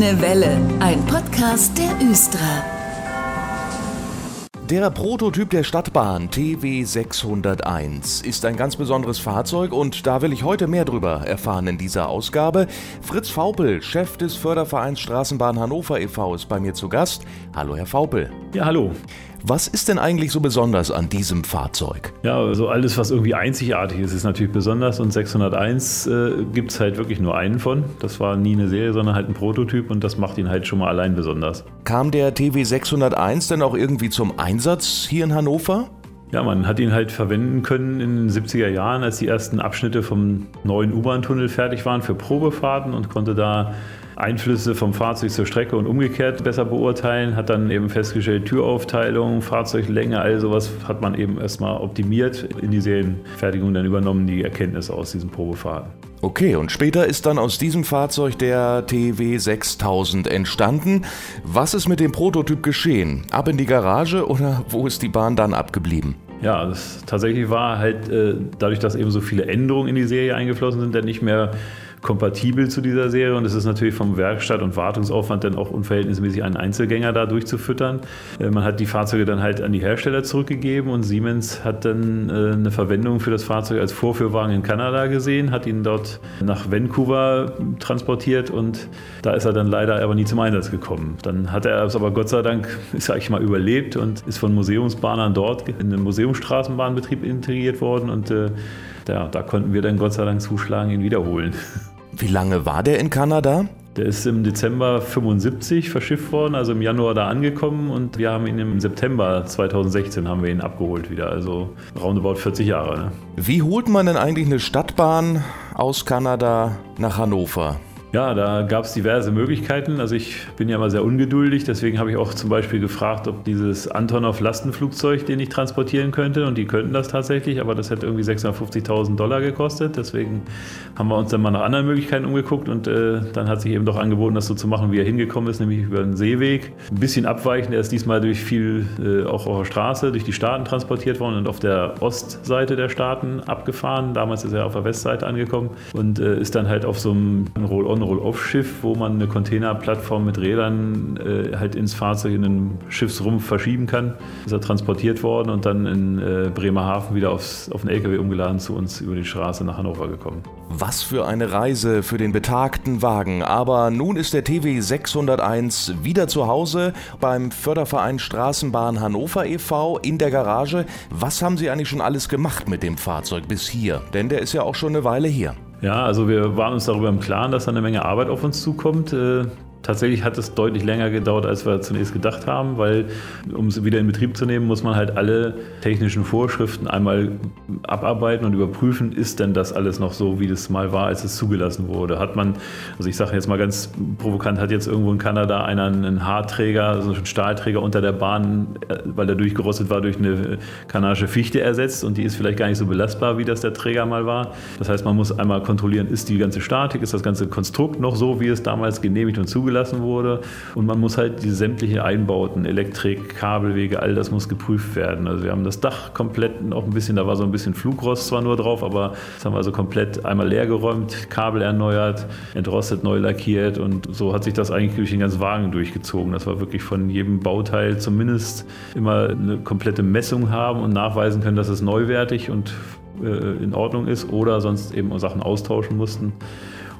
[0.00, 2.64] Grüne Welle, ein Podcast der Östra.
[4.70, 10.42] Der Prototyp der Stadtbahn TW 601 ist ein ganz besonderes Fahrzeug und da will ich
[10.42, 12.66] heute mehr drüber erfahren in dieser Ausgabe.
[13.02, 16.34] Fritz Faupel, Chef des Fördervereins Straßenbahn Hannover e.V.
[16.34, 17.26] ist bei mir zu Gast.
[17.54, 18.30] Hallo Herr Faupel.
[18.54, 18.92] Ja, hallo.
[19.42, 22.12] Was ist denn eigentlich so besonders an diesem Fahrzeug?
[22.22, 26.80] Ja, also alles, was irgendwie einzigartig ist, ist natürlich besonders und 601 äh, gibt es
[26.80, 27.84] halt wirklich nur einen von.
[28.00, 30.78] Das war nie eine Serie, sondern halt ein Prototyp und das macht ihn halt schon
[30.78, 31.64] mal allein besonders.
[31.84, 35.88] Kam der TW 601 denn auch irgendwie zum Einsatz hier in Hannover?
[36.32, 40.02] Ja, man hat ihn halt verwenden können in den 70er Jahren, als die ersten Abschnitte
[40.02, 43.74] vom neuen U-Bahn-Tunnel fertig waren für Probefahrten und konnte da
[44.20, 50.20] Einflüsse vom Fahrzeug zur Strecke und umgekehrt besser beurteilen, hat dann eben festgestellt, Türaufteilung, Fahrzeuglänge,
[50.20, 55.12] all sowas hat man eben erstmal optimiert, in die Serienfertigung dann übernommen, die Erkenntnisse aus
[55.12, 55.90] diesen Probefahrten.
[56.22, 61.06] Okay, und später ist dann aus diesem Fahrzeug der TW 6000 entstanden.
[61.44, 63.22] Was ist mit dem Prototyp geschehen?
[63.30, 66.16] Ab in die Garage oder wo ist die Bahn dann abgeblieben?
[66.42, 70.34] Ja, das tatsächlich war halt äh, dadurch, dass eben so viele Änderungen in die Serie
[70.34, 71.52] eingeflossen sind, dann nicht mehr
[72.02, 76.42] kompatibel zu dieser Serie und es ist natürlich vom Werkstatt- und Wartungsaufwand dann auch unverhältnismäßig
[76.42, 78.00] einen Einzelgänger da durchzufüttern.
[78.38, 82.30] Äh, man hat die Fahrzeuge dann halt an die Hersteller zurückgegeben und Siemens hat dann
[82.30, 86.70] äh, eine Verwendung für das Fahrzeug als Vorführwagen in Kanada gesehen, hat ihn dort nach
[86.70, 88.88] Vancouver transportiert und
[89.22, 91.18] da ist er dann leider aber nie zum Einsatz gekommen.
[91.22, 94.54] Dann hat er es aber Gott sei Dank, sag ich mal, überlebt und ist von
[94.54, 98.50] Museumsbahnern dort in den Museumsstraßenbahnbetrieb integriert worden und äh,
[99.10, 101.54] ja, da konnten wir dann Gott sei Dank zuschlagen, ihn wiederholen.
[102.12, 103.66] Wie lange war der in Kanada?
[103.96, 108.46] Der ist im Dezember 75 verschifft worden, also im Januar da angekommen und wir haben
[108.46, 112.98] ihn im September 2016 haben wir ihn abgeholt wieder, also roundabout 40 Jahre.
[112.98, 113.12] Ne?
[113.36, 115.42] Wie holt man denn eigentlich eine Stadtbahn
[115.74, 117.80] aus Kanada nach Hannover?
[118.12, 120.00] Ja, da gab es diverse Möglichkeiten.
[120.00, 123.44] Also ich bin ja immer sehr ungeduldig, deswegen habe ich auch zum Beispiel gefragt, ob
[123.44, 128.24] dieses Antonov-Lastenflugzeug, den ich transportieren könnte, und die könnten das tatsächlich, aber das hätte irgendwie
[128.24, 129.96] 650.000 Dollar gekostet.
[129.96, 130.42] Deswegen
[130.98, 133.84] haben wir uns dann mal nach anderen Möglichkeiten umgeguckt und äh, dann hat sich eben
[133.84, 136.72] doch angeboten, das so zu machen, wie er hingekommen ist, nämlich über den Seeweg.
[136.90, 140.32] Ein bisschen abweichend, er ist diesmal durch viel, äh, auch auf der Straße, durch die
[140.32, 144.14] Staaten transportiert worden und auf der Ostseite der Staaten abgefahren.
[144.14, 147.46] Damals ist er auf der Westseite angekommen und äh, ist dann halt auf so einem
[147.56, 152.78] Roll-On ein Roll-Off-Schiff, wo man eine Containerplattform mit Rädern äh, halt ins Fahrzeug in den
[152.88, 154.14] Schiffsrumpf verschieben kann.
[154.44, 158.58] Ist er transportiert worden und dann in äh, Bremerhaven wieder aufs, auf den LKW umgeladen
[158.58, 160.42] zu uns über die Straße nach Hannover gekommen.
[160.70, 163.42] Was für eine Reise für den betagten Wagen.
[163.42, 169.98] Aber nun ist der TW 601 wieder zu Hause beim Förderverein Straßenbahn Hannover e.V.
[169.98, 170.86] in der Garage.
[171.10, 174.00] Was haben Sie eigentlich schon alles gemacht mit dem Fahrzeug bis hier?
[174.14, 175.54] Denn der ist ja auch schon eine Weile hier.
[175.82, 178.62] Ja, also wir waren uns darüber im Klaren, dass da eine Menge Arbeit auf uns
[178.62, 179.14] zukommt.
[179.82, 183.06] Tatsächlich hat es deutlich länger gedauert, als wir zunächst gedacht haben, weil
[183.54, 187.32] um es wieder in Betrieb zu nehmen, muss man halt alle technischen Vorschriften einmal
[187.84, 191.36] abarbeiten und überprüfen, ist denn das alles noch so, wie das mal war, als es
[191.36, 192.18] zugelassen wurde.
[192.18, 192.56] Hat man,
[192.98, 196.88] also ich sage jetzt mal ganz provokant, hat jetzt irgendwo in Kanada einer einen Haarträger,
[196.88, 200.58] also einen Stahlträger unter der Bahn, äh, weil der durchgerostet war, durch eine
[200.88, 204.04] kanadische Fichte ersetzt und die ist vielleicht gar nicht so belastbar, wie das der Träger
[204.04, 204.52] mal war.
[204.78, 208.16] Das heißt, man muss einmal kontrollieren, ist die ganze Statik, ist das ganze Konstrukt noch
[208.16, 210.40] so, wie es damals genehmigt und zugelassen zugelassen wurde.
[210.74, 215.28] Und man muss halt die sämtliche Einbauten, Elektrik, Kabelwege, all das muss geprüft werden.
[215.28, 218.26] Also wir haben das Dach komplett noch ein bisschen, da war so ein bisschen Flugrost
[218.26, 223.04] zwar nur drauf, aber das haben wir also komplett einmal leer geräumt, Kabel erneuert, entrostet,
[223.04, 226.32] neu lackiert und so hat sich das eigentlich durch den ganzen Wagen durchgezogen.
[226.32, 231.56] Das war wirklich von jedem Bauteil zumindest immer eine komplette Messung haben und nachweisen können,
[231.56, 232.74] dass es neuwertig und
[233.22, 236.32] äh, in Ordnung ist oder sonst eben Sachen austauschen mussten.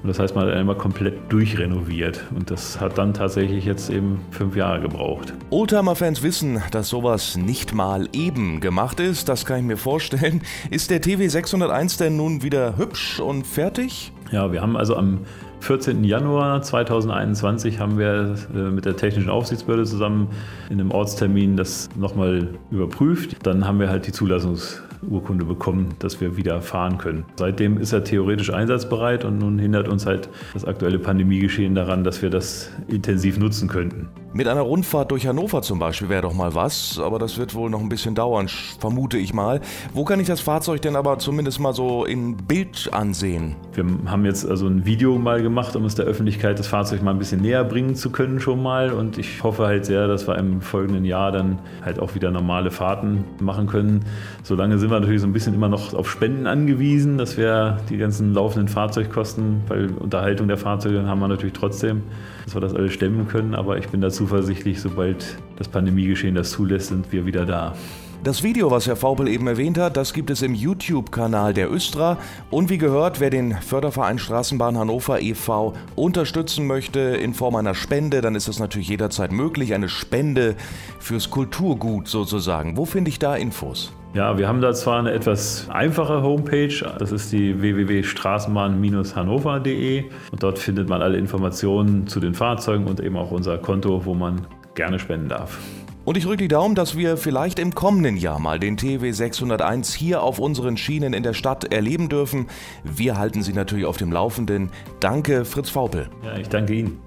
[0.03, 2.25] Und das heißt, man hat einmal komplett durchrenoviert.
[2.34, 5.34] Und das hat dann tatsächlich jetzt eben fünf Jahre gebraucht.
[5.50, 9.28] Oldtimer-Fans wissen, dass sowas nicht mal eben gemacht ist.
[9.28, 10.43] Das kann ich mir vorstellen.
[10.71, 14.12] Ist der TW 601 denn nun wieder hübsch und fertig?
[14.33, 15.21] Ja, wir haben also am
[15.60, 16.04] 14.
[16.04, 20.28] Januar 2021 haben wir äh, mit der Technischen Aufsichtsbehörde zusammen
[20.71, 23.36] in einem Ortstermin das nochmal überprüft.
[23.47, 27.24] Dann haben wir halt die Zulassungs Urkunde bekommen, dass wir wieder fahren können.
[27.36, 32.22] Seitdem ist er theoretisch einsatzbereit und nun hindert uns halt das aktuelle Pandemiegeschehen daran, dass
[32.22, 34.09] wir das intensiv nutzen könnten.
[34.33, 37.68] Mit einer Rundfahrt durch Hannover zum Beispiel wäre doch mal was, aber das wird wohl
[37.68, 38.48] noch ein bisschen dauern,
[38.78, 39.60] vermute ich mal.
[39.92, 43.57] Wo kann ich das Fahrzeug denn aber zumindest mal so in Bild ansehen?
[43.72, 47.10] Wir haben jetzt also ein Video mal gemacht, um es der Öffentlichkeit das Fahrzeug mal
[47.10, 48.92] ein bisschen näher bringen zu können schon mal.
[48.92, 52.70] Und ich hoffe halt sehr, dass wir im folgenden Jahr dann halt auch wieder normale
[52.70, 54.04] Fahrten machen können.
[54.42, 57.98] Solange sind wir natürlich so ein bisschen immer noch auf Spenden angewiesen, dass wir die
[57.98, 62.02] ganzen laufenden Fahrzeugkosten, weil Unterhaltung der Fahrzeuge haben wir natürlich trotzdem,
[62.44, 63.54] dass wir das alles stemmen können.
[63.54, 67.74] Aber ich bin da zuversichtlich, sobald das Pandemiegeschehen das zulässt, sind wir wieder da.
[68.22, 72.19] Das Video, was Herr Faupel eben erwähnt hat, das gibt es im YouTube-Kanal der Östra.
[72.51, 75.72] Und wie gehört, wer den Förderverein Straßenbahn Hannover e.V.
[75.97, 79.72] unterstützen möchte in Form einer Spende, dann ist das natürlich jederzeit möglich.
[79.72, 80.55] Eine Spende
[80.99, 82.77] fürs Kulturgut sozusagen.
[82.77, 83.95] Wo finde ich da Infos?
[84.13, 90.59] Ja, wir haben da zwar eine etwas einfache Homepage, das ist die www.straßenbahn-hannover.de und dort
[90.59, 94.99] findet man alle Informationen zu den Fahrzeugen und eben auch unser Konto, wo man gerne
[94.99, 95.59] spenden darf.
[96.04, 99.92] Und ich drücke die Daumen, dass wir vielleicht im kommenden Jahr mal den TW 601
[99.92, 102.47] hier auf unseren Schienen in der Stadt erleben dürfen.
[102.84, 104.70] Wir halten Sie natürlich auf dem Laufenden.
[104.98, 106.08] Danke, Fritz Faupel.
[106.24, 106.98] Ja, ich danke Ihnen.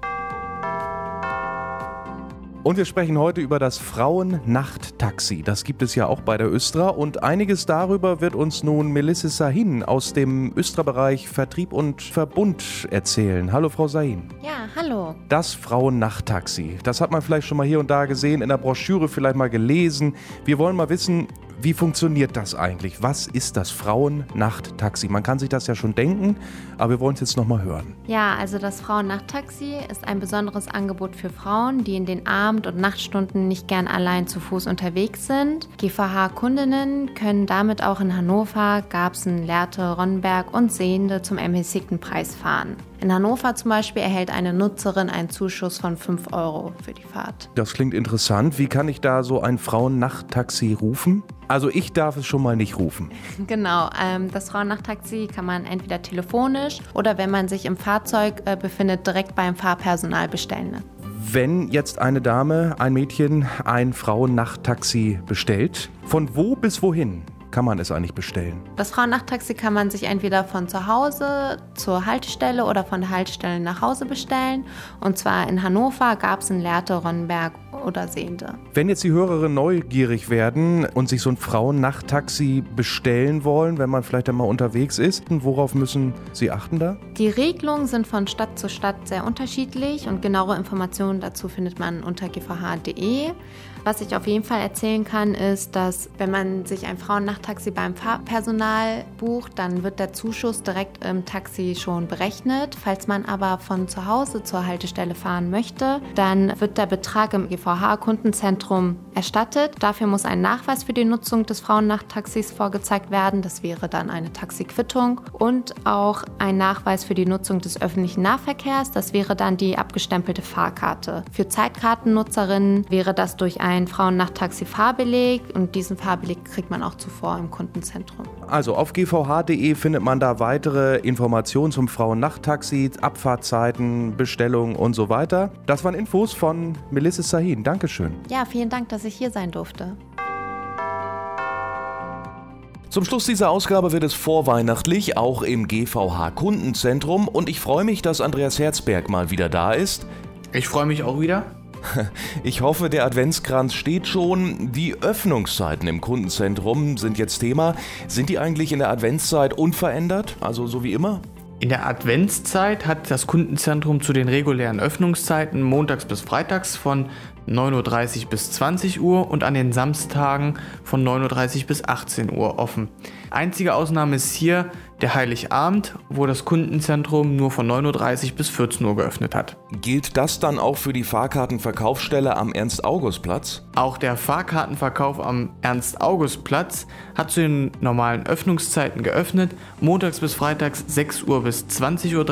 [2.64, 5.42] Und wir sprechen heute über das Frauen-Nacht-Taxi.
[5.42, 6.88] Das gibt es ja auch bei der Östra.
[6.88, 13.52] Und einiges darüber wird uns nun Melisse Sahin aus dem Östra-Bereich Vertrieb und Verbund erzählen.
[13.52, 14.30] Hallo, Frau Sahin.
[14.42, 15.14] Ja, hallo.
[15.28, 16.78] Das Frauen-Nacht-Taxi.
[16.82, 19.50] Das hat man vielleicht schon mal hier und da gesehen, in der Broschüre vielleicht mal
[19.50, 20.14] gelesen.
[20.44, 21.28] Wir wollen mal wissen,
[21.60, 23.02] wie funktioniert das eigentlich?
[23.02, 25.08] Was ist das Frauen-Nacht-Taxi?
[25.08, 26.36] Man kann sich das ja schon denken,
[26.78, 27.94] aber wir wollen es jetzt nochmal hören.
[28.06, 32.76] Ja, also das Frauen-Nacht-Taxi ist ein besonderes Angebot für Frauen, die in den Abend- und
[32.76, 35.68] Nachtstunden nicht gern allein zu Fuß unterwegs sind.
[35.78, 42.76] GVH-Kundinnen können damit auch in Hannover, Garbsen, Lehrte, Ronnenberg und Sehende zum ermäßigten Preis fahren.
[43.04, 47.50] In Hannover zum Beispiel erhält eine Nutzerin einen Zuschuss von 5 Euro für die Fahrt.
[47.54, 48.58] Das klingt interessant.
[48.58, 51.22] Wie kann ich da so ein Frauen-Nacht-Taxi rufen?
[51.46, 53.10] Also ich darf es schon mal nicht rufen.
[53.46, 58.56] Genau, ähm, das Frauennachttaxi kann man entweder telefonisch oder wenn man sich im Fahrzeug äh,
[58.56, 60.82] befindet, direkt beim Fahrpersonal bestellen.
[61.30, 67.22] Wenn jetzt eine Dame, ein Mädchen ein Frauennachttaxi bestellt, von wo bis wohin
[67.54, 68.60] kann man es eigentlich bestellen?
[68.74, 73.60] Das Frauennachttaxi kann man sich entweder von zu Hause zur Haltestelle oder von der Haltestelle
[73.60, 74.64] nach Hause bestellen.
[75.00, 77.52] Und zwar in Hannover, Garbsen, Lehrte, Ronnenberg
[77.86, 78.54] oder Sehende.
[78.72, 84.02] Wenn jetzt die Hörerinnen neugierig werden und sich so ein Frauennachttaxi bestellen wollen, wenn man
[84.02, 86.96] vielleicht einmal unterwegs ist, worauf müssen sie achten da?
[87.16, 92.02] Die Regelungen sind von Stadt zu Stadt sehr unterschiedlich und genauere Informationen dazu findet man
[92.02, 93.30] unter gvh.de.
[93.84, 97.94] Was ich auf jeden Fall erzählen kann, ist, dass wenn man sich ein Frauennachttaxi beim
[97.94, 102.74] Fahrpersonal bucht, dann wird der Zuschuss direkt im Taxi schon berechnet.
[102.82, 107.50] Falls man aber von zu Hause zur Haltestelle fahren möchte, dann wird der Betrag im
[107.50, 109.72] GVH-Kundenzentrum erstattet.
[109.80, 113.42] Dafür muss ein Nachweis für die Nutzung des Frauennachttaxis vorgezeigt werden.
[113.42, 118.92] Das wäre dann eine Taxiquittung und auch ein Nachweis für die Nutzung des öffentlichen Nahverkehrs.
[118.92, 121.22] Das wäre dann die abgestempelte Fahrkarte.
[121.32, 127.38] Für Zeitkartennutzerinnen wäre das durch ein ein Frauennachttaxi-Fahrbeleg und diesen Fahrbeleg kriegt man auch zuvor
[127.38, 128.26] im Kundenzentrum.
[128.48, 135.50] Also auf gvh.de findet man da weitere Informationen zum Frauennachttaxi, Abfahrtzeiten, Bestellungen und so weiter.
[135.66, 137.64] Das waren Infos von Melissa Sahin.
[137.64, 138.14] Dankeschön.
[138.30, 139.96] Ja, vielen Dank, dass ich hier sein durfte.
[142.90, 147.26] Zum Schluss dieser Ausgabe wird es vorweihnachtlich, auch im GVH Kundenzentrum.
[147.26, 150.06] Und ich freue mich, dass Andreas Herzberg mal wieder da ist.
[150.52, 151.44] Ich freue mich auch wieder.
[152.42, 154.72] Ich hoffe, der Adventskranz steht schon.
[154.72, 157.74] Die Öffnungszeiten im Kundenzentrum sind jetzt Thema.
[158.08, 160.36] Sind die eigentlich in der Adventszeit unverändert?
[160.40, 161.20] Also so wie immer?
[161.60, 167.06] In der Adventszeit hat das Kundenzentrum zu den regulären Öffnungszeiten montags bis freitags von
[167.48, 172.58] 9.30 Uhr bis 20 Uhr und an den Samstagen von 9.30 Uhr bis 18 Uhr
[172.58, 172.88] offen.
[173.30, 174.70] Einzige Ausnahme ist hier
[175.04, 179.58] der Heiligabend, wo das Kundenzentrum nur von 9.30 Uhr bis 14 Uhr geöffnet hat.
[179.82, 183.66] Gilt das dann auch für die Fahrkartenverkaufsstelle am Ernst-August-Platz?
[183.74, 191.24] Auch der Fahrkartenverkauf am Ernst-August-Platz hat zu den normalen Öffnungszeiten geöffnet, montags bis freitags 6
[191.24, 192.24] Uhr bis 20.30 Uhr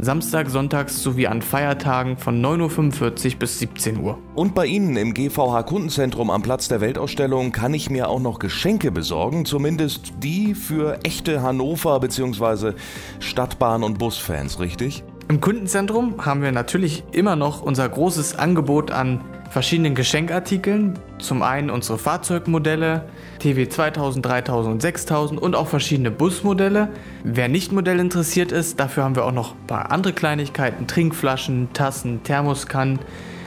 [0.00, 4.18] Samstag, Sonntags sowie an Feiertagen von 9.45 Uhr bis 17 Uhr.
[4.34, 8.38] Und bei Ihnen im GVH Kundenzentrum am Platz der Weltausstellung kann ich mir auch noch
[8.38, 12.72] Geschenke besorgen, zumindest die für echte Hannover bzw.
[13.20, 15.04] Stadtbahn- und Busfans, richtig?
[15.28, 19.20] Im Kundenzentrum haben wir natürlich immer noch unser großes Angebot an
[19.52, 20.98] verschiedenen Geschenkartikeln.
[21.18, 23.04] Zum einen unsere Fahrzeugmodelle,
[23.38, 26.88] TW 2000, 3000 und 6000 und auch verschiedene Busmodelle.
[27.22, 31.68] Wer nicht Modell interessiert ist, dafür haben wir auch noch ein paar andere Kleinigkeiten, Trinkflaschen,
[31.74, 32.98] Tassen, Thermoskannen.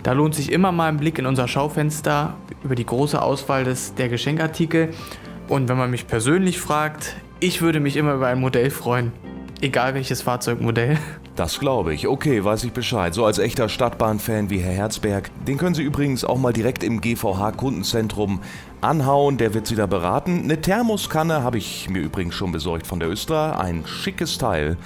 [0.03, 3.95] Da lohnt sich immer mal ein Blick in unser Schaufenster über die große Auswahl des,
[3.95, 4.89] der Geschenkartikel.
[5.47, 9.11] Und wenn man mich persönlich fragt, ich würde mich immer über ein Modell freuen.
[9.61, 10.97] Egal welches Fahrzeugmodell.
[11.35, 12.07] Das glaube ich.
[12.07, 13.13] Okay, weiß ich Bescheid.
[13.13, 15.29] So als echter Stadtbahnfan wie Herr Herzberg.
[15.45, 18.41] Den können Sie übrigens auch mal direkt im GVH-Kundenzentrum
[18.81, 19.37] anhauen.
[19.37, 20.41] Der wird Sie da beraten.
[20.43, 23.59] Eine Thermoskanne habe ich mir übrigens schon besorgt von der Östra.
[23.59, 24.77] Ein schickes Teil.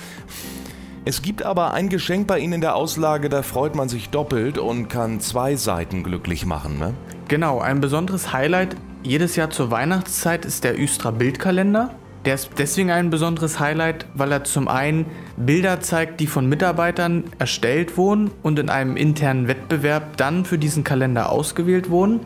[1.06, 4.58] Es gibt aber ein Geschenk bei Ihnen in der Auslage, da freut man sich doppelt
[4.58, 6.94] und kann zwei Seiten glücklich machen, ne?
[7.30, 11.92] Genau, ein besonderes Highlight jedes Jahr zur Weihnachtszeit ist der Östra Bildkalender.
[12.30, 17.24] Der ist deswegen ein besonderes Highlight, weil er zum einen Bilder zeigt, die von Mitarbeitern
[17.40, 22.20] erstellt wurden und in einem internen Wettbewerb dann für diesen Kalender ausgewählt wurden.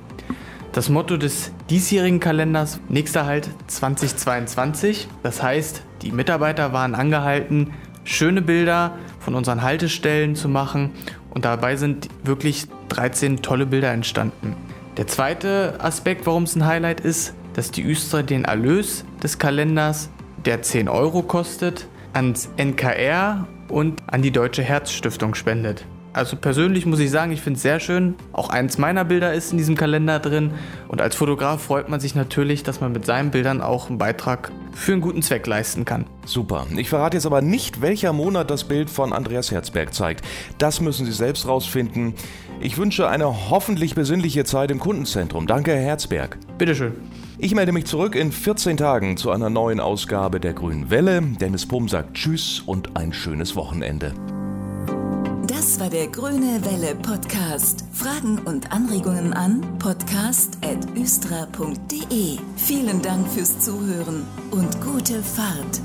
[0.74, 5.08] Das Motto des diesjährigen Kalenders nächster Halt 2022.
[5.24, 7.72] Das heißt, die Mitarbeiter waren angehalten,
[8.04, 10.92] schöne Bilder von unseren Haltestellen zu machen
[11.30, 14.58] und dabei sind wirklich 13 tolle Bilder entstanden.
[14.98, 20.10] Der zweite Aspekt, warum es ein Highlight ist, dass die Östra den Erlös des Kalenders,
[20.46, 25.86] der 10 Euro kostet, ans NKR und an die Deutsche Herzstiftung spendet.
[26.14, 28.14] Also persönlich muss ich sagen, ich finde es sehr schön.
[28.34, 30.52] Auch eins meiner Bilder ist in diesem Kalender drin.
[30.88, 34.52] Und als Fotograf freut man sich natürlich, dass man mit seinen Bildern auch einen Beitrag
[34.74, 36.06] für einen guten Zweck leisten kann.
[36.26, 36.68] Super.
[36.78, 40.24] Ich verrate jetzt aber nicht, welcher Monat das Bild von Andreas Herzberg zeigt.
[40.60, 42.14] Das müssen Sie selbst rausfinden.
[42.62, 45.48] Ich wünsche eine hoffentlich besinnliche Zeit im Kundenzentrum.
[45.48, 46.38] Danke, Herr Herzberg.
[46.60, 46.94] Bitteschön.
[47.38, 51.22] Ich melde mich zurück in 14 Tagen zu einer neuen Ausgabe der Grünen Welle.
[51.22, 54.14] Dennis Pum sagt Tschüss und ein schönes Wochenende.
[55.48, 57.84] Das war der Grüne Welle Podcast.
[57.92, 62.38] Fragen und Anregungen an podcast.östra.de.
[62.58, 65.82] Vielen Dank fürs Zuhören und gute Fahrt.